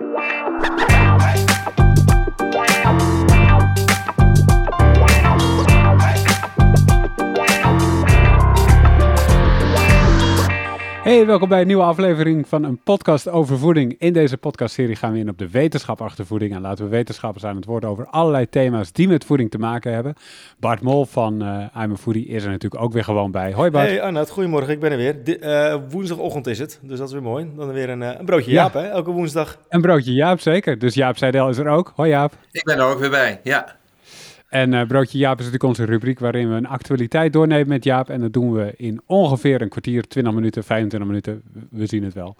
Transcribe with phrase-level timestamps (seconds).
[0.00, 0.80] Wow.
[11.04, 13.94] Hey, welkom bij een nieuwe aflevering van een podcast over voeding.
[13.98, 17.44] In deze podcastserie gaan we in op de wetenschap achter voeding en laten we wetenschappers
[17.44, 20.14] aan het woord over allerlei thema's die met voeding te maken hebben.
[20.58, 23.52] Bart Mol van uh, I'm a Foodie is er natuurlijk ook weer gewoon bij.
[23.52, 23.88] Hoi Bart.
[23.88, 25.24] Hey Arnoud, goedemorgen, ik ben er weer.
[25.24, 27.50] De, uh, woensdagochtend is het, dus dat is weer mooi.
[27.56, 29.58] Dan weer een, uh, een broodje Jaap, hè, elke woensdag.
[29.68, 30.78] Een broodje Jaap, zeker.
[30.78, 31.92] Dus Jaap Seidel is er ook.
[31.96, 32.32] Hoi Jaap.
[32.50, 33.76] Ik ben er ook weer bij, ja.
[34.54, 38.08] En uh, Broodje Jaap is natuurlijk onze rubriek waarin we een actualiteit doornemen met Jaap.
[38.08, 41.42] En dat doen we in ongeveer een kwartier, 20 minuten, 25 minuten.
[41.70, 42.36] We zien het wel.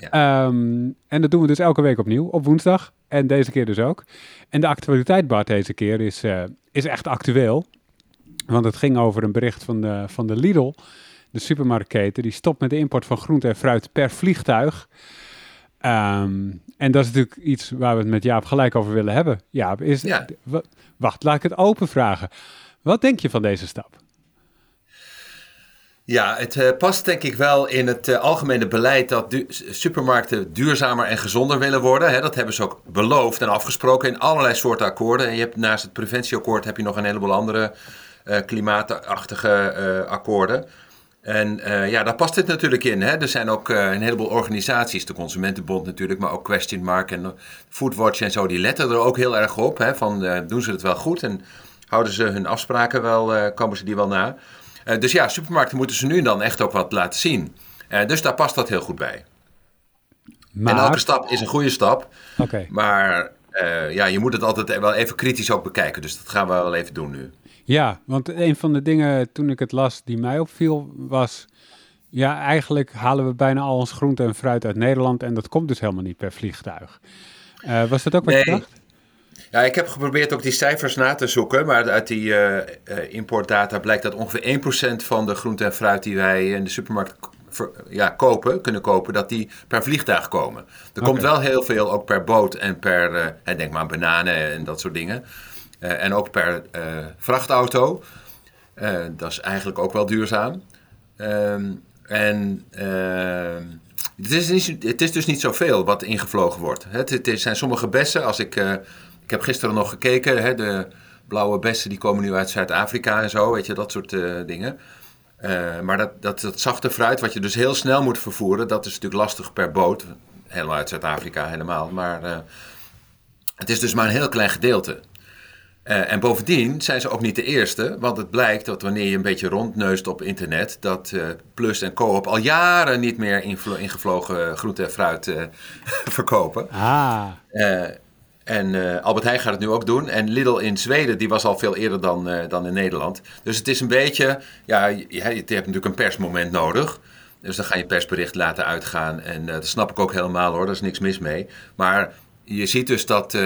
[0.00, 0.46] Ja.
[0.46, 2.92] Um, en dat doen we dus elke week opnieuw, op woensdag.
[3.08, 4.04] En deze keer dus ook.
[4.48, 7.64] En de actualiteit, Bart, deze keer is, uh, is echt actueel.
[8.46, 10.74] Want het ging over een bericht van de, van de Lidl,
[11.30, 12.22] de supermarktketen.
[12.22, 14.88] Die stopt met de import van groente en fruit per vliegtuig.
[15.86, 19.40] Um, en dat is natuurlijk iets waar we het met Jaap gelijk over willen hebben.
[19.50, 20.26] Jaap, is, ja.
[20.96, 22.28] wacht, laat ik het open vragen.
[22.82, 23.96] Wat denk je van deze stap?
[26.04, 30.52] Ja, het uh, past denk ik wel in het uh, algemene beleid dat du supermarkten
[30.52, 32.10] duurzamer en gezonder willen worden.
[32.10, 35.26] Hè, dat hebben ze ook beloofd en afgesproken in allerlei soorten akkoorden.
[35.26, 37.74] En je hebt naast het preventieakkoord heb je nog een heleboel andere
[38.24, 40.64] uh, klimaatachtige akkoorden.
[41.24, 43.02] En uh, ja, daar past dit natuurlijk in.
[43.02, 43.16] Hè?
[43.16, 47.34] Er zijn ook uh, een heleboel organisaties, de Consumentenbond natuurlijk, maar ook Question Mark en
[47.68, 49.78] Foodwatch en zo, die letten er ook heel erg op.
[49.78, 49.94] Hè?
[49.94, 51.40] Van uh, doen ze het wel goed en
[51.88, 54.36] houden ze hun afspraken wel, komen ze die wel na.
[54.98, 57.56] dus ja, supermarkten moeten ze nu dan echt ook wat laten zien.
[58.06, 59.24] dus daar past dat heel goed bij.
[60.52, 60.74] Maar...
[60.74, 62.08] En elke stap is een goede stap.
[62.38, 62.66] Okay.
[62.70, 63.30] Maar
[63.90, 66.02] ja, je moet het altijd wel even kritisch ook bekijken.
[66.02, 67.30] Dus dat gaan we wel even doen nu.
[67.64, 71.46] Ja, want een van de dingen toen ik het las die mij opviel was...
[72.08, 75.22] Ja, eigenlijk halen we bijna al ons groente en fruit uit Nederland...
[75.22, 77.00] en dat komt dus helemaal niet per vliegtuig.
[77.66, 78.44] Uh, was dat ook wat nee.
[78.44, 78.82] je dacht?
[79.50, 82.62] Ja, ik heb geprobeerd ook die cijfers na te zoeken, maar uit die uh, uh,
[83.08, 84.60] importdata blijkt dat ongeveer
[84.92, 87.14] 1% van de groente en fruit die wij in de supermarkt
[87.88, 90.64] ja, kopen, kunnen kopen, dat die per vliegtuig komen.
[90.64, 91.08] Er okay.
[91.08, 93.12] komt wel heel veel ook per boot en per,
[93.44, 95.24] uh, denk maar aan bananen en dat soort dingen.
[95.84, 96.82] Uh, en ook per uh,
[97.16, 98.02] vrachtauto.
[98.74, 100.62] Uh, dat is eigenlijk ook wel duurzaam.
[101.16, 103.64] Um, en ehm,
[104.16, 106.86] het, is niet, het is dus niet zoveel wat ingevlogen wordt.
[106.88, 108.56] Het, het zijn sommige bessen, als ik,
[109.24, 110.86] ik heb gisteren nog gekeken, hè, de
[111.28, 114.10] blauwe bessen die komen nu uit Zuid-Afrika en zo, weet je, dat soort
[114.46, 114.78] dingen.
[115.82, 118.92] maar dat, dat, dat zachte fruit, wat je dus heel snel moet vervoeren, dat is
[118.92, 120.04] natuurlijk lastig per boot.
[120.46, 121.90] Helemaal uit Zuid-Afrika, helemaal.
[121.90, 122.44] Maar
[123.56, 125.00] het is dus maar een heel klein gedeelte.
[125.84, 129.16] Uh, en bovendien zijn ze ook niet de eerste, want het blijkt dat wanneer je
[129.16, 133.42] een beetje rondneust op internet, dat uh, Plus en Coop al jaren niet meer
[133.78, 135.42] ingevlogen groente en fruit uh,
[136.16, 136.70] verkopen.
[136.70, 137.26] Ah.
[138.44, 140.08] en Albert Heijn gaat het nu ook doen.
[140.08, 143.20] En Lidl in Zweden, die was al veel eerder dan, dan in Nederland.
[143.42, 147.00] Dus het is een beetje, ja, je, je hebt natuurlijk een persmoment nodig.
[147.40, 149.20] Dus dan ga je persbericht laten uitgaan.
[149.20, 151.46] En dat snap ik ook helemaal hoor, daar is niks mis mee.
[151.74, 152.12] Maar
[152.44, 153.36] je ziet dus dat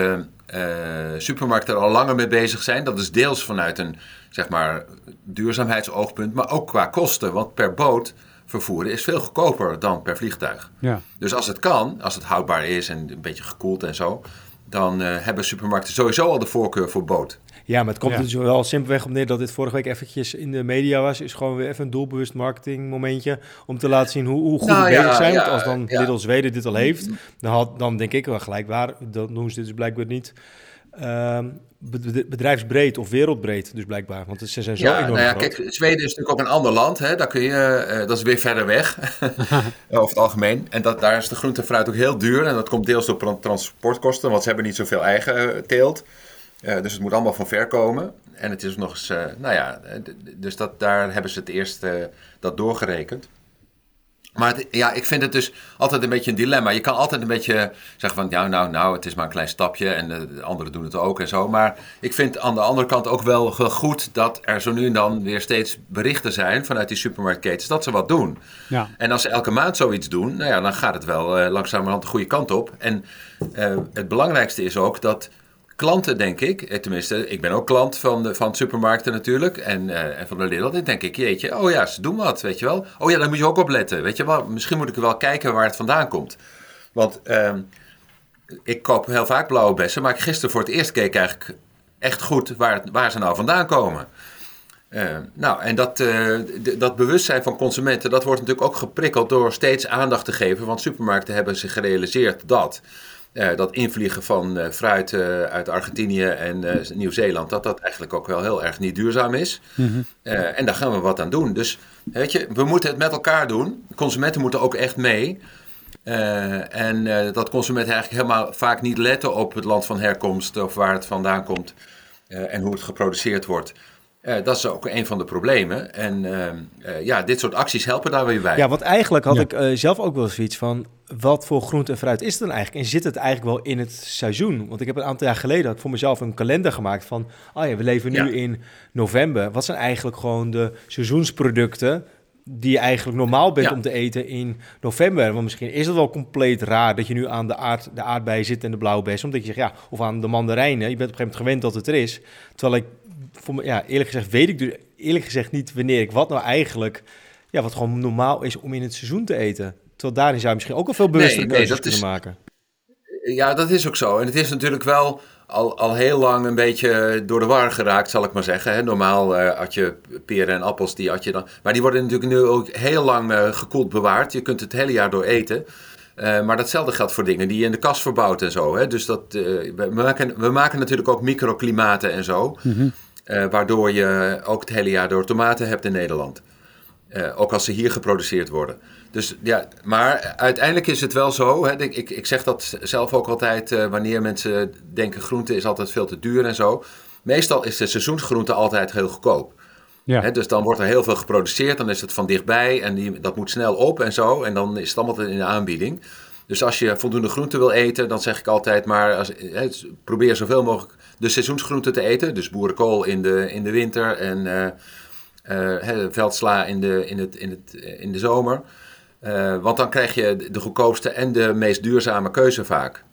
[0.54, 2.84] uh, supermarkten er al langer mee bezig zijn.
[2.84, 3.96] Dat is deels vanuit een
[4.30, 4.84] zeg maar,
[5.24, 7.32] duurzaamheidsoogpunt, maar ook qua kosten.
[7.32, 8.14] Want per boot
[8.46, 10.70] vervoeren is veel goedkoper dan per vliegtuig.
[10.78, 11.00] Ja.
[11.18, 14.22] Dus als het kan, als het houdbaar is en een beetje gekoeld en zo,
[14.64, 17.38] dan uh, hebben supermarkten sowieso al de voorkeur voor boot.
[17.68, 18.20] Ja, maar het komt ja.
[18.20, 21.20] dus wel simpelweg op neer dat dit vorige week eventjes in de media was.
[21.20, 24.68] Is gewoon weer even een doelbewust marketing momentje om te laten zien hoe, hoe goed
[24.68, 25.32] nou, we bezig zijn.
[25.32, 26.00] Ja, Want als dan ja.
[26.00, 27.08] Lidl Zweden dit al heeft,
[27.40, 28.94] dan, had, dan denk ik wel gelijk waar.
[29.00, 30.32] Dat doen ze dit dus blijkbaar niet.
[31.00, 31.38] Uh,
[32.26, 34.24] bedrijfsbreed of wereldbreed dus blijkbaar.
[34.26, 35.54] Want ze zijn zo ja, enorm nou ja, groot.
[35.54, 36.98] Kijk, Zweden is natuurlijk ook een ander land.
[36.98, 37.16] Hè?
[37.16, 38.98] Daar kun je, uh, dat is weer verder weg,
[39.90, 40.66] over het algemeen.
[40.70, 42.46] En dat, daar is de groente en fruit ook heel duur.
[42.46, 46.04] En dat komt deels door transportkosten, want ze hebben niet zoveel eigen uh, teelt.
[46.62, 48.14] Uh, dus het moet allemaal van ver komen.
[48.34, 49.80] En het is nog eens, uh, nou ja,
[50.36, 52.04] dus dat, daar hebben ze het eerst uh,
[52.40, 53.28] dat doorgerekend.
[54.32, 56.70] Maar het, ja, ik vind het dus altijd een beetje een dilemma.
[56.70, 59.48] Je kan altijd een beetje zeggen van, ja, nou, nou, het is maar een klein
[59.48, 61.48] stapje en de anderen doen het ook en zo.
[61.48, 64.92] Maar ik vind aan de andere kant ook wel goed dat er zo nu en
[64.92, 68.38] dan weer steeds berichten zijn vanuit die supermarktketens dat ze wat doen.
[68.68, 68.88] Ja.
[68.98, 72.08] En als ze elke maand zoiets doen, nou ja, dan gaat het wel langzamerhand de
[72.08, 72.72] goede kant op.
[72.78, 73.04] En
[73.92, 75.28] het belangrijkste is ook dat
[75.78, 80.20] klanten, denk ik, tenminste, ik ben ook klant van, de, van supermarkten natuurlijk en, uh,
[80.20, 80.82] en van de Lidl.
[80.82, 82.86] Denk ik, jeetje, oh ja, ze doen wat, weet je wel.
[82.98, 84.44] Oh ja, daar moet je ook op letten, weet je wel.
[84.44, 86.36] Misschien moet ik wel kijken waar het vandaan komt.
[86.92, 87.52] Want uh,
[88.62, 91.54] ik koop heel vaak blauwe bessen, maar ik gisteren voor het eerst keek eigenlijk
[91.98, 94.06] echt goed waar, waar ze nou vandaan komen.
[94.90, 96.02] Uh, nou, en dat,
[96.78, 100.66] dat bewustzijn van consumenten, dat wordt natuurlijk ook geprikkeld door steeds aandacht te geven.
[100.66, 102.80] Want supermarkten hebben zich gerealiseerd dat
[103.32, 105.14] dat invliegen van fruit
[105.50, 106.64] uit Argentinië en
[106.94, 109.60] Nieuw-Zeeland, dat dat eigenlijk ook wel heel erg niet duurzaam is.
[109.74, 110.00] Mhm.
[110.22, 111.52] en daar gaan we wat aan doen.
[111.52, 113.84] Dus weet je, we moeten het met elkaar doen.
[113.94, 115.40] Consumenten moeten ook echt mee.
[116.70, 120.92] en dat consumenten eigenlijk helemaal vaak niet letten op het land van herkomst of waar
[120.92, 121.74] het vandaan komt
[122.28, 123.72] en hoe het geproduceerd wordt.
[124.22, 125.94] Uh, dat is ook een van de problemen.
[125.94, 128.56] En uh, ja, dit soort acties helpen daar weer bij.
[128.56, 130.86] Ja, want eigenlijk had ik uh, zelf ook wel zoiets van...
[131.18, 132.84] wat voor groente en fruit is het dan eigenlijk?
[132.84, 134.68] En zit het eigenlijk wel in het seizoen?
[134.68, 137.28] Want ik heb een aantal jaar geleden ik voor mezelf een kalender gemaakt van...
[137.54, 138.60] oh ja, we leven nu in
[138.92, 139.50] november.
[139.50, 142.04] Wat zijn eigenlijk gewoon de seizoensproducten...
[142.44, 145.32] die je eigenlijk normaal bent om te eten in november?
[145.32, 146.94] Want misschien is het wel compleet raar...
[146.94, 149.24] dat je nu aan de, aard, de aardbei zit en de blauwbes...
[149.24, 150.90] omdat je zegt, ja, of aan de mandarijnen.
[150.90, 152.20] Je bent op een gegeven moment gewend dat het er is.
[152.54, 152.88] Terwijl ik
[153.42, 156.42] voor me, ja, eerlijk gezegd weet ik dus eerlijk gezegd niet wanneer ik wat nou
[156.42, 157.02] eigenlijk,
[157.50, 159.74] ja, wat gewoon normaal is om in het seizoen te eten.
[159.96, 162.36] Terwijl daarin zou je misschien ook al veel bewuster nee, nee, dat kunnen is, maken.
[163.22, 164.18] Ja, dat is ook zo.
[164.18, 168.10] En het is natuurlijk wel al, al heel lang een beetje door de war geraakt,
[168.10, 168.72] zal ik maar zeggen.
[168.72, 168.82] Hè.
[168.82, 169.94] Normaal uh, had je
[170.24, 171.46] peren en appels, die had je dan.
[171.62, 174.32] Maar die worden natuurlijk nu ook heel lang uh, gekoeld bewaard.
[174.32, 175.64] Je kunt het hele jaar door eten.
[176.16, 178.76] Uh, maar datzelfde geldt voor dingen die je in de kast verbouwt en zo.
[178.76, 178.86] Hè.
[178.86, 182.56] Dus dat, we, maken, we maken natuurlijk ook microklimaten en zo.
[182.62, 183.07] Mm uh,
[183.50, 186.42] waardoor je ook het hele jaar door tomaten hebt in Nederland.
[187.12, 188.78] Uh, ook als ze hier geproduceerd worden.
[189.10, 191.66] Dus ja, maar uiteindelijk is het wel zo.
[191.66, 195.90] Hè, ik, ik, zeg dat zelf ook altijd uh, wanneer mensen denken groente is altijd
[195.90, 196.84] veel te duur en zo.
[197.22, 199.52] Meestal is de seizoensgroente altijd heel goedkoop.
[200.04, 200.20] Ja.
[200.20, 203.20] Hè, dus dan wordt er heel veel geproduceerd, dan is het van dichtbij en die,
[203.20, 204.42] dat moet snel op en zo.
[204.42, 206.02] En dan is het allemaal in de aanbieding.
[206.48, 209.32] Dus als je voldoende groente wil eten, dan zeg ik altijd maar als,
[210.04, 212.34] probeer zoveel mogelijk de seizoensgroenten te eten.
[212.34, 214.38] Dus boerenkool in de, in de winter en
[215.50, 218.62] uh, veldsla in de, in het, in het, in de zomer.
[219.22, 223.04] Uh, want dan krijg je de goedkoopste en de meest duurzame keuze vaak.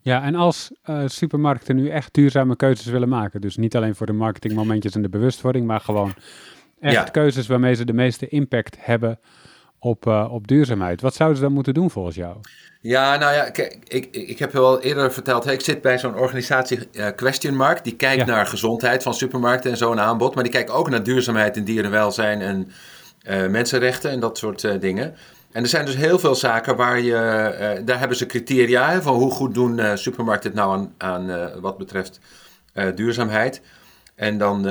[0.00, 4.06] Ja, en als uh, supermarkten nu echt duurzame keuzes willen maken, dus niet alleen voor
[4.06, 6.14] de marketingmomentjes en de bewustwording, maar gewoon
[6.80, 9.18] echt keuzes waarmee ze de meeste impact hebben
[9.78, 11.00] op, uh, op duurzaamheid.
[11.00, 12.36] Wat zouden ze dan moeten doen volgens jou?
[12.80, 16.16] Ja, nou ja, kijk, ik, ik heb je al eerder verteld, ik zit bij zo'n
[16.16, 17.84] organisatie uh, Question Mark.
[17.84, 20.34] Die kijkt naar gezondheid van supermarkten en zo'n aanbod.
[20.34, 22.72] Maar die kijkt ook naar duurzaamheid en dierenwelzijn en
[23.22, 25.14] uh, mensenrechten en dat soort dingen.
[25.52, 29.30] En er zijn dus heel veel zaken waar je, daar hebben ze criteria van hoe
[29.30, 32.20] goed doen supermarkten het nou aan, aan wat betreft
[32.94, 33.60] duurzaamheid.
[34.14, 34.62] En dan,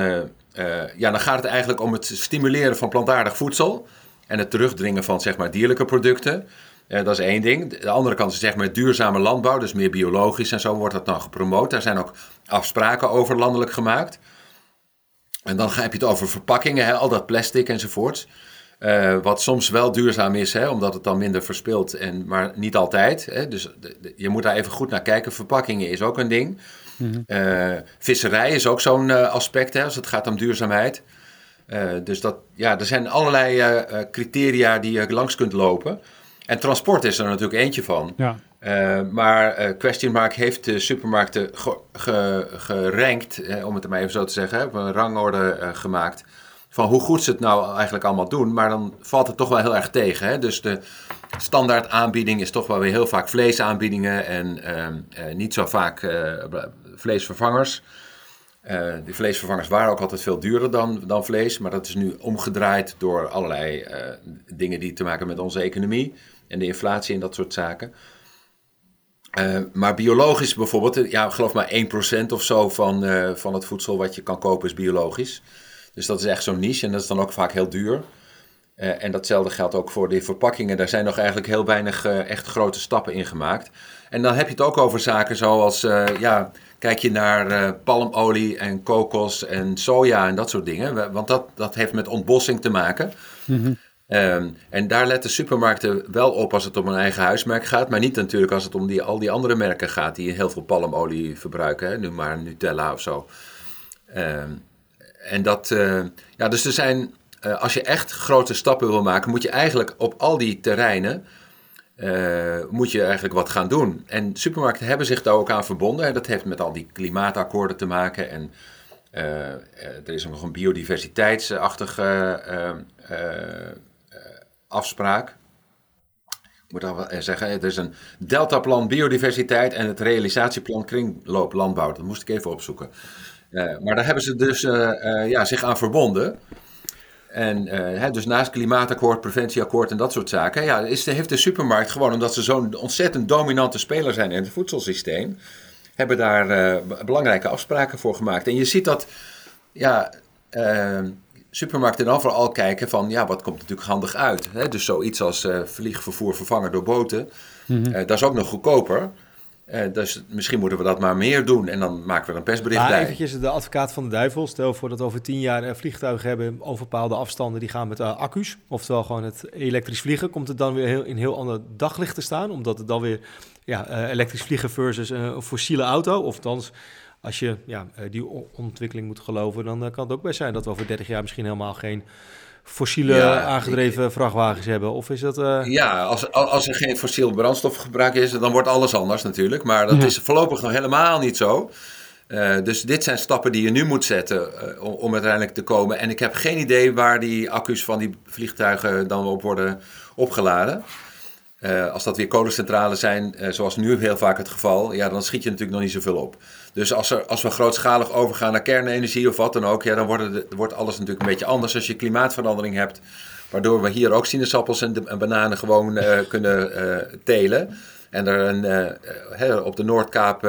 [0.96, 3.86] ja, dan gaat het eigenlijk om het stimuleren van plantaardig voedsel
[4.28, 6.48] en het terugdringen van zeg maar, dierlijke producten.
[6.88, 7.78] Uh, dat is één ding.
[7.78, 11.06] De andere kant is zeg maar duurzame landbouw, dus meer biologisch en zo wordt dat
[11.06, 11.70] dan gepromoot.
[11.70, 12.12] Daar zijn ook
[12.46, 14.18] afspraken over landelijk gemaakt.
[15.42, 18.28] En dan heb je het over verpakkingen, hè, al dat plastic enzovoorts.
[18.78, 22.76] Uh, wat soms wel duurzaam is, hè, omdat het dan minder verspilt, en, maar niet
[22.76, 23.26] altijd.
[23.26, 23.48] Hè.
[23.48, 23.70] Dus
[24.16, 25.32] je moet daar even goed naar kijken.
[25.32, 26.60] Verpakkingen is ook een ding.
[26.96, 27.24] Mm
[27.98, 31.02] visserij is ook zo'n aspect, hè, als het gaat om duurzaamheid.
[32.04, 36.00] Dus dat, ja, er zijn allerlei criteria die je langs kunt lopen.
[36.46, 38.14] En transport is er natuurlijk eentje van.
[38.16, 38.36] Ja.
[38.60, 41.50] Uh, maar Question Mark heeft de supermarkten
[42.52, 46.24] gerankt, om het maar even zo te zeggen, op een rangorde gemaakt.
[46.68, 48.52] Van hoe goed ze het nou eigenlijk allemaal doen.
[48.52, 50.26] Maar dan valt het toch wel heel erg tegen.
[50.26, 50.38] Hè?
[50.38, 50.80] Dus de
[51.38, 56.12] standaard aanbieding is toch wel weer heel vaak vleesaanbiedingen en ehm, niet zo vaak
[56.94, 57.82] vleesvervangers.
[59.04, 61.58] Die vleesvervangers waren ook altijd veel duurder dan, dan vlees.
[61.58, 63.86] Maar dat is nu omgedraaid door allerlei
[64.54, 66.14] dingen die te maken met onze economie
[66.48, 67.92] en de inflatie en dat soort zaken.
[69.38, 73.64] Uh, maar biologisch bijvoorbeeld, eh, ja, geloof maar 1% of zo van, uh, van het
[73.64, 75.42] voedsel wat je kan kopen is biologisch.
[75.94, 78.02] Dus dat is echt zo'n niche en dat is dan ook vaak heel duur.
[78.76, 80.76] Uh, en datzelfde geldt ook voor de verpakkingen.
[80.76, 83.70] Daar zijn nog eigenlijk heel weinig echt grote stappen in gemaakt.
[84.10, 85.80] En dan heb je het ook over zaken zoals,
[86.18, 91.12] ja, kijk je naar palmolie en kokos en soja en dat soort dingen.
[91.12, 93.12] Want dat, dat heeft met ontbossing te maken.
[93.44, 93.76] Mm
[94.08, 97.98] Um, en daar letten supermarkten wel op als het om een eigen huismerk gaat, maar
[97.98, 101.38] niet natuurlijk als het om die, al die andere merken gaat die heel veel palmolie
[101.38, 103.28] verbruiken, hè, nu maar Nutella of zo.
[104.16, 104.62] Um,
[105.22, 106.04] en dat, uh,
[106.36, 107.14] ja, dus er zijn,
[107.46, 111.24] uh, als je echt grote stappen wil maken, moet je eigenlijk op al die terreinen,
[111.98, 114.04] uh, moet je eigenlijk wat gaan doen.
[114.06, 116.06] En supermarkten hebben zich daar ook aan verbonden.
[116.06, 118.30] En dat heeft met al die klimaatakkoorden te maken.
[118.30, 118.50] En
[119.10, 122.40] er is ook nog een biodiversiteitsachtige
[124.68, 125.36] afspraak.
[126.66, 131.92] Ik moet al zeggen, het is een deltaplan biodiversiteit en het realisatieplan kringlooplandbouw.
[131.92, 132.90] Dat moest ik even opzoeken.
[133.50, 134.60] Maar daar hebben ze dus
[135.28, 136.38] ja, zich aan verbonden.
[137.38, 137.66] En
[137.98, 141.90] hè, dus naast klimaatakkoord, preventieakkoord en dat soort zaken, ja, is de, heeft de supermarkt
[141.90, 145.38] gewoon, omdat ze zo'n ontzettend dominante speler zijn in het voedselsysteem,
[145.94, 148.46] hebben daar belangrijke afspraken voor gemaakt.
[148.46, 149.06] En je ziet dat,
[149.72, 150.12] ja,
[151.50, 154.48] supermarkten dan vooral kijken van, ja, wat komt natuurlijk handig uit.
[154.52, 154.68] Hè?
[154.68, 157.30] Dus zoiets als vliegvervoer vervangen door boten,
[157.66, 157.92] mhm.
[157.92, 159.10] dat is ook nog goedkoper.
[159.72, 162.80] Uh, dus misschien moeten we dat maar meer doen en dan maken we een persbericht
[162.80, 163.02] maar bij.
[163.02, 164.46] eventjes de advocaat van de duivel.
[164.46, 168.00] Stel voor dat we over tien jaar vliegtuigen hebben over bepaalde afstanden die gaan met
[168.00, 168.56] uh, accu's.
[168.68, 170.30] Oftewel gewoon het elektrisch vliegen.
[170.30, 172.50] Komt het dan weer heel, in heel ander daglicht te staan?
[172.50, 173.20] Omdat het dan weer
[173.64, 176.20] ja, uh, elektrisch vliegen versus een fossiele auto.
[176.20, 176.72] Of althans,
[177.20, 180.70] als je ja, die ontwikkeling moet geloven, dan kan het ook best zijn dat we
[180.70, 182.02] over 30 jaar misschien helemaal geen
[182.68, 184.92] fossiele aangedreven vrachtwagens hebben?
[184.92, 185.38] Of is dat...
[185.38, 185.60] Uh...
[185.64, 189.62] Ja, als, als er geen fossiel brandstofgebruik is, dan wordt alles anders natuurlijk.
[189.62, 191.70] Maar dat is voorlopig nog helemaal niet zo.
[192.28, 195.62] Uh, dus dit zijn stappen die je nu moet zetten uh, om, om, uiteindelijk te
[195.62, 195.98] komen.
[195.98, 199.80] En ik heb geen idee waar die accu's van die vliegtuigen dan op worden
[200.14, 200.82] opgeladen.
[201.60, 205.42] Uh, als dat weer kolencentrales zijn, zoals nu heel vaak het geval, ja, dan schiet
[205.42, 206.36] je natuurlijk nog niet zoveel op.
[206.72, 210.06] Dus als, er, als we grootschalig overgaan naar kernenergie of wat dan ook, ja, dan
[210.06, 213.00] wordt, wordt alles natuurlijk een beetje anders als je klimaatverandering hebt.
[213.50, 216.72] Waardoor we hier ook sinaasappels en, en bananen gewoon uh, kunnen
[217.24, 217.78] telen.
[218.10, 220.40] En er een, op de Noordkaap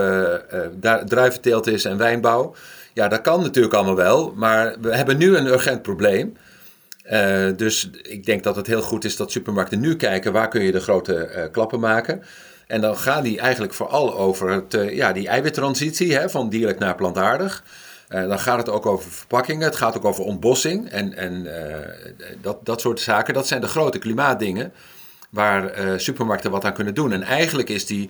[1.05, 2.55] druiventeelt is en wijnbouw.
[2.93, 4.33] Ja, dat kan natuurlijk allemaal wel.
[4.35, 6.37] Maar we hebben nu een urgent probleem.
[7.55, 10.71] Dus ik denk dat het heel goed is dat supermarkten nu kijken waar kun je
[10.71, 12.23] de grote klappen maken.
[12.69, 16.79] En dan gaan die eigenlijk vooral over het, uh, ja, die eiwittransitie hè, van dierlijk
[16.79, 17.63] naar plantaardig.
[18.09, 21.53] Uh, dan gaat het ook over verpakkingen, het gaat ook over ontbossing en, en uh,
[22.41, 23.33] dat, dat soort zaken.
[23.33, 24.73] Dat zijn de grote klimaatdingen
[25.29, 27.11] waar supermarkten wat aan kunnen doen.
[27.11, 28.09] En eigenlijk is die,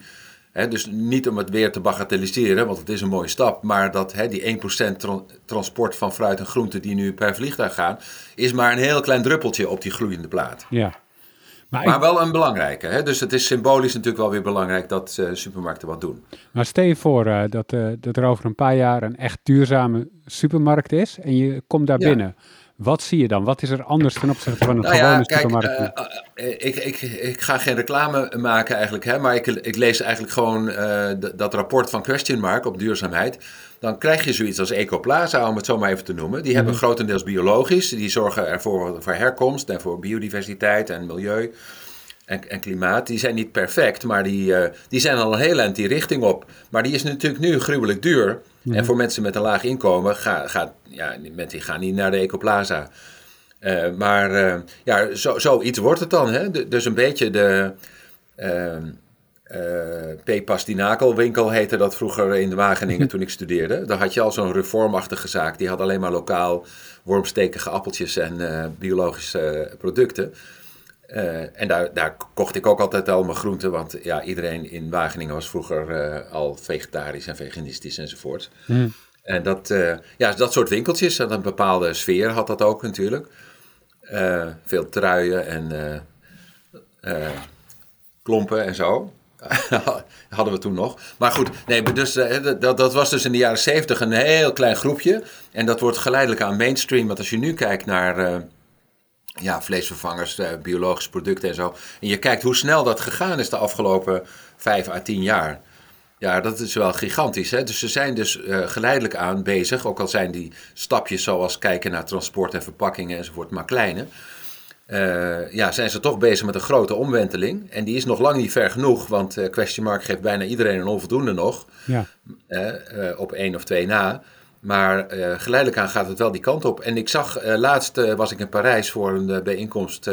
[0.51, 4.13] dus niet om het weer te bagatelliseren, want het is een mooie stap, maar dat
[4.29, 4.59] die
[4.91, 7.97] 1% tra transport van fruit en groenten die nu per vliegtuig gaan,
[8.35, 10.65] is maar een heel klein druppeltje op die gloeiende plaat.
[10.69, 10.93] Ja.
[11.69, 13.01] Maar, wel een belangrijke.
[13.03, 16.23] Dus het is symbolisch natuurlijk wel weer belangrijk dat uh, supermarkten wat doen.
[16.51, 19.39] Maar stel je voor uh, dat, uh, dat er over een paar jaar een echt
[19.43, 22.35] duurzame supermarkt is en je komt daar binnen.
[22.79, 23.43] Wat zie je dan?
[23.43, 25.99] Wat is er anders ten opzichte van een nou gewone ja, kijk, supermarkt?
[26.35, 30.65] ik, ik, ik ga geen reclame maken eigenlijk, hè, maar ik, ik lees eigenlijk gewoon
[31.35, 33.37] dat rapport van Question Mark op duurzaamheid
[33.79, 36.43] dan krijg je zoiets als Ecoplaza, om het zo maar even te noemen.
[36.43, 36.83] Die hebben mhm.
[36.83, 37.89] grotendeels biologisch.
[37.89, 41.53] Die zorgen ervoor voor herkomst en voor biodiversiteit en milieu
[42.29, 43.07] en, en klimaat.
[43.07, 46.23] Die zijn niet perfect, maar die, uh, die zijn al een heel eind die richting
[46.23, 46.45] op.
[46.69, 48.41] Maar die is natuurlijk nu gruwelijk duur.
[48.71, 52.11] En voor mensen met een laag inkomen, ga, ga, ja, mensen die gaan niet naar
[52.11, 52.89] de Ecoplaza.
[53.61, 56.33] Uh, maar uh, ja, zo, zoiets wordt het dan.
[56.33, 56.67] Hè?
[56.67, 57.71] dus een beetje de
[58.37, 58.77] uh,
[60.23, 60.45] P.
[60.45, 63.85] Pastinakelwinkel heette dat vroeger in de Wageningen toen ik studeerde.
[63.85, 65.57] Daar had je al zo'n reformachtige zaak.
[65.57, 66.65] Die had alleen maar lokaal
[67.03, 70.33] wormstekige appeltjes en biologische producten.
[71.13, 74.89] Uh, en daar, daar, kocht ik ook altijd al mijn groenten, want ja, iedereen in
[74.89, 78.49] Wageningen was vroeger al vegetarisch en veganistisch enzovoort.
[78.65, 78.93] Mm.
[79.23, 79.73] En dat,
[80.17, 83.27] ja, dat soort winkeltjes, en een bepaalde sfeer had dat ook natuurlijk.
[84.65, 85.71] veel truien en
[88.23, 89.13] klompen en zo.
[90.29, 90.99] hadden we toen nog.
[91.17, 92.13] Maar goed, nee, dus,
[92.59, 95.23] dat, dat was dus in de jaren zeventig een heel klein groepje.
[95.51, 97.07] En dat wordt geleidelijk aan mainstream.
[97.07, 98.43] Want als je nu kijkt naar
[99.41, 101.75] ja, vleesvervangers, uh, biologische producten en zo.
[102.01, 104.23] En je kijkt hoe snel dat gegaan is de afgelopen
[104.55, 105.61] vijf à tien jaar.
[106.17, 107.51] Ja, dat is wel gigantisch.
[107.51, 107.63] Hè?
[107.63, 109.85] Dus ze zijn dus geleidelijk aan bezig.
[109.85, 114.05] Ook al zijn die stapjes zoals kijken naar transport en verpakkingen enzovoort maar kleine.
[114.87, 117.71] Uh, ja, zijn ze toch bezig met een grote omwenteling.
[117.71, 120.79] En die is nog lang niet ver genoeg, want uh, Question Mark geeft bijna iedereen
[120.79, 121.65] een onvoldoende nog.
[121.85, 122.05] Ja.
[123.17, 124.21] Op één of twee na.
[124.59, 125.05] Maar
[125.39, 126.79] geleidelijk aan gaat het wel die kant op.
[126.79, 130.09] En ik zag, laatst was ik in Parijs voor een bijeenkomst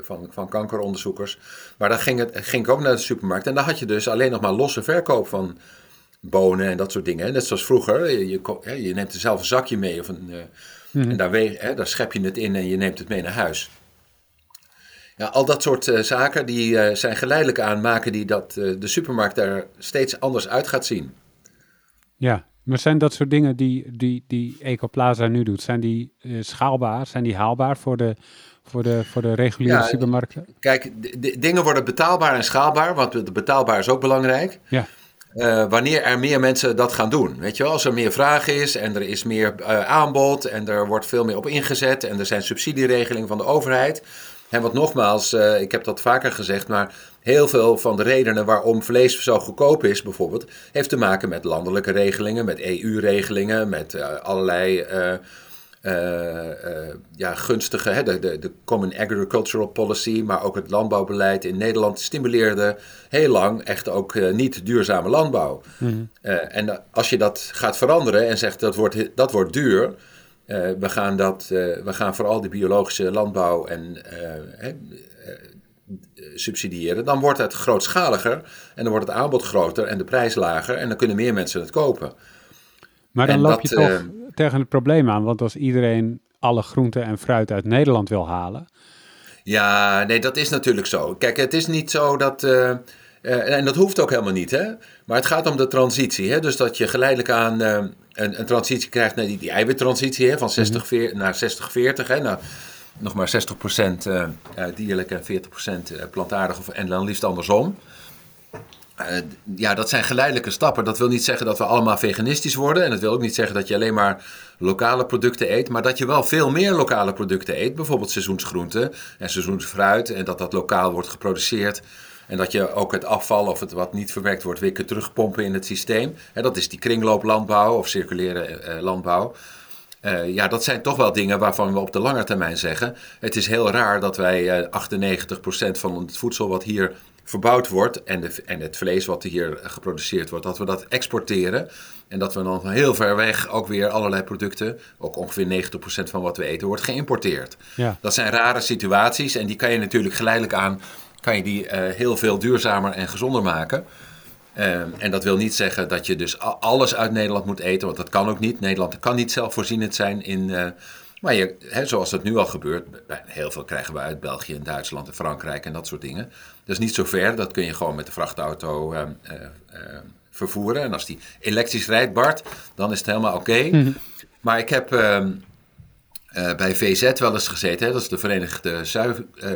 [0.00, 1.38] van, van kankeronderzoekers.
[1.78, 3.46] Maar dan ging, het, ging ik ook naar de supermarkt.
[3.46, 5.58] En dan had je dus alleen nog maar losse verkoop van
[6.20, 7.32] bonen en dat soort dingen.
[7.32, 8.10] Net zoals vroeger.
[8.10, 10.48] Je, je, je neemt er zelf een zakje mee of een
[10.96, 11.10] Mhm.
[11.10, 13.32] En daar, weeg, hè, daar schep je het in en je neemt het mee naar
[13.32, 13.70] huis.
[15.16, 19.66] Ja, al dat soort zaken die zijn geleidelijk aan maken die dat de supermarkt er
[19.78, 21.14] steeds anders uit gaat zien.
[22.16, 27.06] Ja, maar zijn dat soort dingen die, die, die Ecoplaza nu doet, zijn die schaalbaar,
[27.06, 28.16] zijn die haalbaar voor de,
[28.62, 30.46] voor de, voor de reguliere ja, supermarkten?
[30.60, 30.92] Kijk,
[31.40, 34.58] dingen worden betaalbaar en schaalbaar, want betaalbaar is ook belangrijk.
[34.68, 34.86] Ja.
[35.34, 37.36] Uh, wanneer er meer mensen dat gaan doen.
[37.38, 40.68] Weet je wel, als er meer vraag is en er is meer uh, aanbod en
[40.68, 44.02] er wordt veel meer op ingezet en er zijn subsidieregelingen van de overheid.
[44.50, 46.94] En wat nogmaals, ik heb dat vaker gezegd, maar
[47.26, 51.44] heel veel van de redenen waarom vlees zo goedkoop is, bijvoorbeeld, heeft te maken met
[51.44, 54.86] landelijke regelingen, met EU-regelingen, met allerlei
[57.16, 62.00] ja, gunstige, hè, de, de, de Common Agricultural Policy, maar ook het landbouwbeleid in Nederland
[62.00, 62.76] stimuleerde
[63.08, 65.62] heel lang echt ook niet duurzame landbouw.
[65.78, 65.94] Mhm.
[66.48, 69.94] en als je dat gaat veranderen en zegt dat wordt, dat wordt duur,
[70.78, 73.96] we, gaan dat, we gaan vooral de biologische landbouw en
[76.34, 78.42] subsidiëren, dan wordt het grootschaliger
[78.74, 81.60] en dan wordt het aanbod groter en de prijs lager en dan kunnen meer mensen
[81.60, 82.12] het kopen.
[83.10, 84.00] Maar dan loop je toch uh,
[84.34, 88.66] tegen het probleem aan, want als iedereen alle groenten en fruit uit Nederland wil halen.
[89.42, 91.14] Ja, nee, dat is natuurlijk zo.
[91.14, 92.42] Kijk, het is niet zo dat.
[92.42, 92.76] Uh,
[93.56, 94.64] en dat hoeft ook helemaal niet, hè?
[95.04, 96.32] Maar het gaat om de transitie.
[96.32, 96.40] Hè?
[96.40, 100.38] Dus dat je geleidelijk aan een, een, transitie krijgt naar die, die eiwittransitie hè?
[100.38, 102.22] van 60 mm naar 60-40.
[102.22, 102.38] Nou,
[102.98, 103.30] nog maar
[104.06, 104.24] 60% uh,
[104.74, 105.22] dierlijk en
[106.06, 107.76] 40% plantaardig en dan liefst andersom.
[109.00, 109.06] Uh,
[109.56, 110.84] ja, dat zijn geleidelijke stappen.
[110.84, 112.84] Dat wil niet zeggen dat we allemaal veganistisch worden.
[112.84, 114.24] En dat wil ook niet zeggen dat je alleen maar
[114.58, 115.68] lokale producten eet.
[115.68, 117.74] Maar dat je wel veel meer lokale producten eet.
[117.74, 120.10] Bijvoorbeeld seizoensgroenten en seizoensfruit.
[120.10, 121.82] En dat dat lokaal wordt geproduceerd.
[122.26, 125.44] En dat je ook het afval of het wat niet verwerkt wordt weer kunt terugpompen
[125.44, 126.14] in het systeem.
[126.32, 129.34] En dat is die kringlooplandbouw of circulaire uh, landbouw.
[130.06, 132.96] Uh, ja, dat zijn toch wel dingen waarvan we op de lange termijn zeggen.
[133.20, 134.66] Het is heel raar dat wij uh,
[135.68, 136.92] 98% van het voedsel wat hier
[137.24, 141.68] verbouwd wordt en, de, en het vlees wat hier geproduceerd wordt, dat we dat exporteren.
[142.08, 145.70] En dat we dan van heel ver weg ook weer allerlei producten, ook ongeveer
[146.04, 147.56] 90% van wat we eten, wordt geïmporteerd.
[147.74, 147.98] Ja.
[148.00, 150.80] Dat zijn rare situaties en die kan je natuurlijk geleidelijk aan,
[151.20, 153.84] kan je die uh, heel veel duurzamer en gezonder maken.
[154.58, 157.98] Uh, en dat wil niet zeggen dat je dus alles uit Nederland moet eten, want
[157.98, 158.60] dat kan ook niet.
[158.60, 160.48] Nederland kan niet zelfvoorzienend zijn in.
[160.48, 160.66] Uh,
[161.20, 162.86] maar je, hè, zoals het nu al gebeurt,
[163.24, 166.24] heel veel krijgen we uit België en Duitsland en Frankrijk en dat soort dingen.
[166.64, 169.02] Dat is niet zo ver, dat kun je gewoon met de vrachtauto uh,
[170.30, 170.82] vervoeren.
[170.82, 172.42] En als die elektrisch rijdt, Bart,
[172.74, 173.62] dan is het helemaal oké.
[173.62, 173.92] Mhm.
[174.40, 174.90] Maar ik heb
[176.36, 178.80] ehm, bij VZ wel eens gezeten, hè, dat is de Verenigde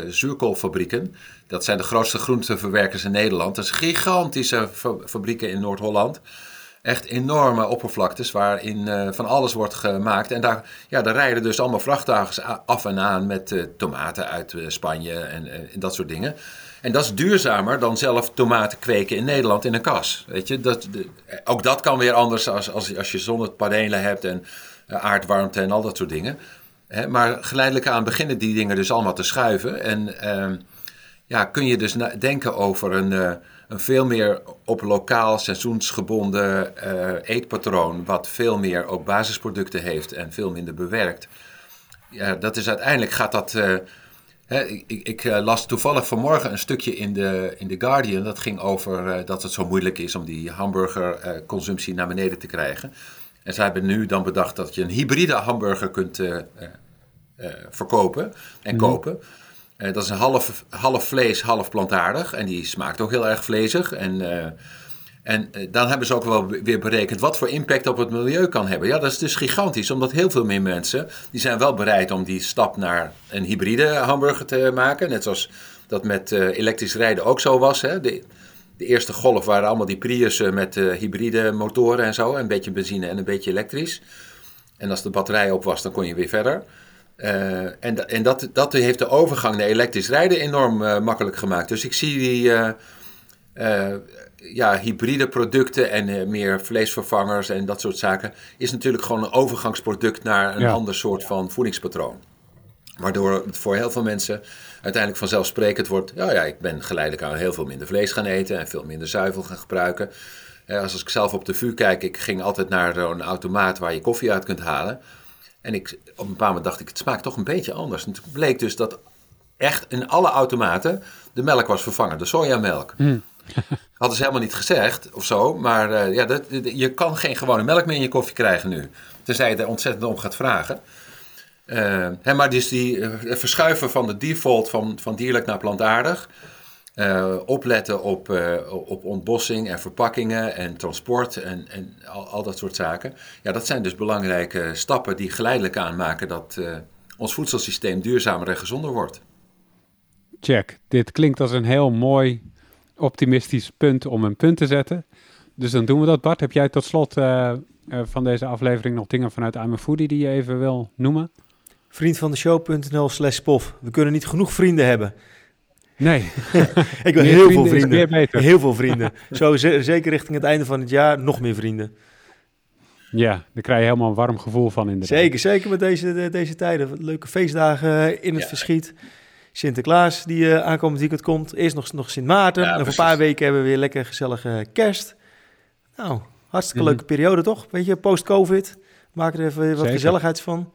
[0.08, 1.14] Zuurkoolfabrieken.
[1.46, 3.56] Dat zijn de grootste groenteverwerkers in Nederland.
[3.56, 4.68] Dat zijn gigantische
[5.06, 6.20] fabrieken in Noord-Holland.
[6.82, 10.30] Echt enorme oppervlaktes waarin uh, van alles wordt gemaakt.
[10.30, 15.14] En daar, ja, daar rijden dus allemaal vrachtwagens af en aan met tomaten uit Spanje
[15.14, 16.34] en, en, dat soort dingen.
[16.80, 20.24] En dat is duurzamer dan zelf tomaten kweken in Nederland in een kas.
[20.26, 20.88] Weet je, dat,
[21.44, 24.44] ook dat kan weer anders als, als, als je zonnepanelen hebt en
[24.86, 26.38] aardwarmte en al dat soort dingen.
[27.08, 29.82] Maar geleidelijk aan beginnen die dingen dus allemaal te schuiven.
[29.82, 30.56] En ehm,
[31.26, 33.32] ja, kun je dus denken over een, uh,
[33.68, 40.32] een veel meer op lokaal seizoensgebonden uh, eetpatroon, wat veel meer ook basisproducten heeft en
[40.32, 41.28] veel minder bewerkt.
[42.10, 43.52] Ja, dat is uiteindelijk gaat dat.
[44.46, 48.24] Hè, ik, ik las toevallig vanmorgen een stukje in de, in The Guardian.
[48.24, 52.92] Dat ging over dat het zo moeilijk is om die hamburgerconsumptie naar beneden te krijgen.
[53.42, 56.20] En zij hebben nu dan bedacht dat je een hybride hamburger kunt
[57.70, 58.84] verkopen en mhm.
[58.84, 59.20] kopen.
[59.78, 62.32] Uh, dat is een half, half vlees, half plantaardig.
[62.32, 63.92] En die smaakt ook heel erg vlezig.
[63.92, 64.20] En,
[65.22, 68.66] en dan hebben ze ook wel weer berekend wat voor impact op het milieu kan
[68.66, 68.88] hebben.
[68.88, 69.90] Ja, dat is dus gigantisch.
[69.90, 73.86] Omdat heel veel meer mensen, die zijn wel bereid om die stap naar een hybride
[73.86, 75.08] hamburger te maken.
[75.08, 75.50] Net zoals
[75.86, 77.80] dat met elektrisch rijden ook zo was.
[77.80, 78.00] Hè?
[78.00, 78.22] De,
[78.80, 82.36] de eerste golf waren allemaal die Priussen met hybride motoren en zo.
[82.36, 84.02] Een beetje benzine en een beetje elektrisch.
[84.76, 86.62] En als de batterij op was, dan kon je weer verder.
[87.16, 91.68] Uh, en en dat, dat heeft de overgang naar elektrisch rijden enorm uh, makkelijk gemaakt.
[91.68, 92.42] Dus ik zie die
[93.54, 93.94] uh,
[94.36, 98.32] ja, hybride producten en meer vleesvervangers en dat soort zaken...
[98.58, 102.29] is natuurlijk gewoon een overgangsproduct naar een ander soort van voedingspatroon.
[102.96, 106.12] Waardoor het voor heel veel mensen uiteindelijk vanzelfsprekend wordt...
[106.14, 109.08] ja, ja, ik ben geleidelijk aan heel veel minder vlees gaan eten en veel minder
[109.08, 110.10] zuivel gaan gebruiken.
[110.66, 114.00] als ik zelf op de vuur kijk, ik ging altijd naar zo'n automaat waar je
[114.00, 115.00] koffie uit kunt halen...
[115.60, 118.06] En ik, op een paar moment dacht ik, het smaakt toch een beetje anders.
[118.06, 118.98] En toen bleek dus dat
[119.56, 122.94] echt in alle automaten de melk was vervangen, de sojamelk.
[122.96, 123.22] Mm.
[123.94, 127.62] Hadden ze helemaal niet gezegd of zo, maar uh, ja, dat, je kan geen gewone
[127.62, 128.90] melk meer in je koffie krijgen nu.
[129.22, 130.80] Tenzij je er ontzettend om gaat vragen.
[131.70, 136.30] Uh, hè, maar dus die uh, verschuiven van de default van, van dierlijk naar plantaardig.
[136.94, 138.28] Uh, opletten op,
[138.86, 143.14] op ontbossing en verpakkingen en transport en, en al, al, dat soort zaken.
[143.42, 146.60] Ja, dat zijn dus belangrijke stappen die geleidelijk aanmaken dat
[147.18, 149.20] ons voedselsysteem duurzamer en gezonder wordt.
[150.40, 150.78] Check.
[150.88, 152.42] Dit klinkt als een heel mooi
[152.96, 155.04] optimistisch punt om een punt te zetten.
[155.54, 156.20] Dus dan doen we dat.
[156.20, 157.14] Bart, heb jij tot slot
[157.88, 161.30] van deze aflevering nog dingen vanuit I'm Foodie die je even wil noemen?
[161.92, 163.74] Vriendvandeshow.nl slash pof.
[163.80, 165.14] We kunnen niet genoeg vrienden hebben.
[165.96, 166.20] Nee.
[167.04, 168.28] ik wil heel veel vrienden.
[168.30, 169.12] Heel veel vrienden.
[169.30, 171.96] Zo zeker richting het einde van het jaar nog meer vrienden.
[173.10, 175.18] Ja, daar krijg je helemaal een warm gevoel van inderdaad.
[175.18, 177.04] Zeker, zeker met deze, deze tijden.
[177.04, 178.94] Leuke feestdagen in het verschiet.
[179.52, 181.54] Sinterklaas die uh, aankomend weekend komt.
[181.54, 182.64] Eerst nog, nog Sint Maarten.
[182.64, 185.16] en voor een paar weken hebben we weer lekker gezellige kerst.
[185.96, 186.88] Nou, hartstikke mhm.
[186.88, 187.66] leuke periode toch?
[187.70, 188.78] Weet je, post-covid.
[189.12, 190.72] Maak er even wat gezelligheids van.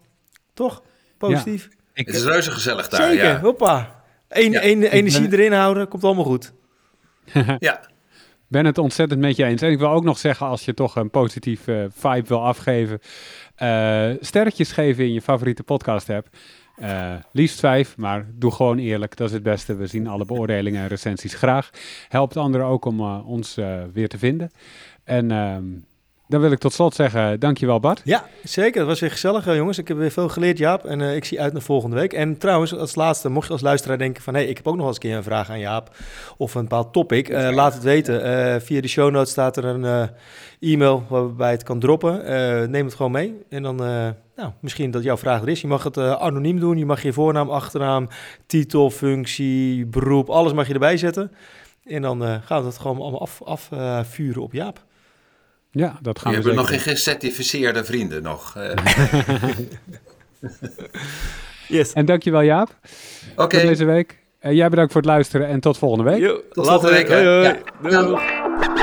[0.53, 0.83] Toch?
[1.17, 1.69] Positief.
[1.93, 3.09] Ik, het is reuze gezellig daar.
[3.09, 3.39] Zeker, ja.
[3.39, 4.03] hoppa.
[4.27, 4.59] Eén, ja.
[4.59, 6.53] energie erin houden, komt allemaal goed.
[7.59, 7.79] ja.
[8.47, 9.61] Ben het ontzettend met je eens.
[9.61, 12.99] En ik wil ook nog zeggen, als je toch een positieve uh, vibe wil afgeven,
[13.63, 16.27] uh, sterretjes geven in je favoriete podcast app.
[16.77, 19.17] Uh, liefst vijf, maar doe gewoon eerlijk.
[19.17, 19.75] Dat is het beste.
[19.75, 21.69] We zien alle beoordelingen en recensies graag.
[22.09, 24.51] Helpt anderen ook om uh, ons uh, weer te vinden.
[25.03, 25.63] En ehm,
[26.27, 28.01] dan wil ik tot slot zeggen, dankjewel Bart.
[28.03, 28.79] Ja, zeker.
[28.79, 29.77] Het was weer gezellig, eh, jongens.
[29.77, 30.85] Ik heb weer veel geleerd, Jaap.
[30.85, 32.13] En uh, ik zie uit naar volgende week.
[32.13, 34.33] En trouwens, als laatste, mocht je als luisteraar denken van...
[34.33, 35.95] hé, hey, ik heb ook nog eens een keer een vraag aan Jaap
[36.37, 37.29] of een bepaald topic.
[37.29, 38.61] Uh, laat het weten.
[38.61, 40.09] via de show notes staat er een
[40.59, 42.21] e-mail waarbij het kan droppen.
[42.71, 43.35] neem het gewoon mee.
[43.49, 43.75] En dan,
[44.35, 45.61] nou, misschien dat jouw vraag er is.
[45.61, 46.77] Je mag het anoniem doen.
[46.77, 48.07] Je mag je voornaam, achternaam,
[48.45, 50.29] titel, functie, beroep...
[50.29, 51.31] alles mag je erbij zetten.
[51.85, 54.83] En dan gaan we het gewoon allemaal afvuren af, op Jaap.
[55.75, 58.55] Ja, dat gaan je we hebben nog geen gecertificeerde vrienden nog.
[58.55, 58.75] Eh.
[61.77, 61.93] yes.
[61.93, 62.75] En dankjewel Jaap.
[63.35, 63.61] Oké.
[63.61, 64.17] Deze week.
[64.41, 66.43] Uh, jij bedankt voor het luisteren en tot volgende week.
[66.51, 67.07] tot volgende week.
[67.07, 67.43] Hoi, hoi.
[67.43, 68.74] Ja.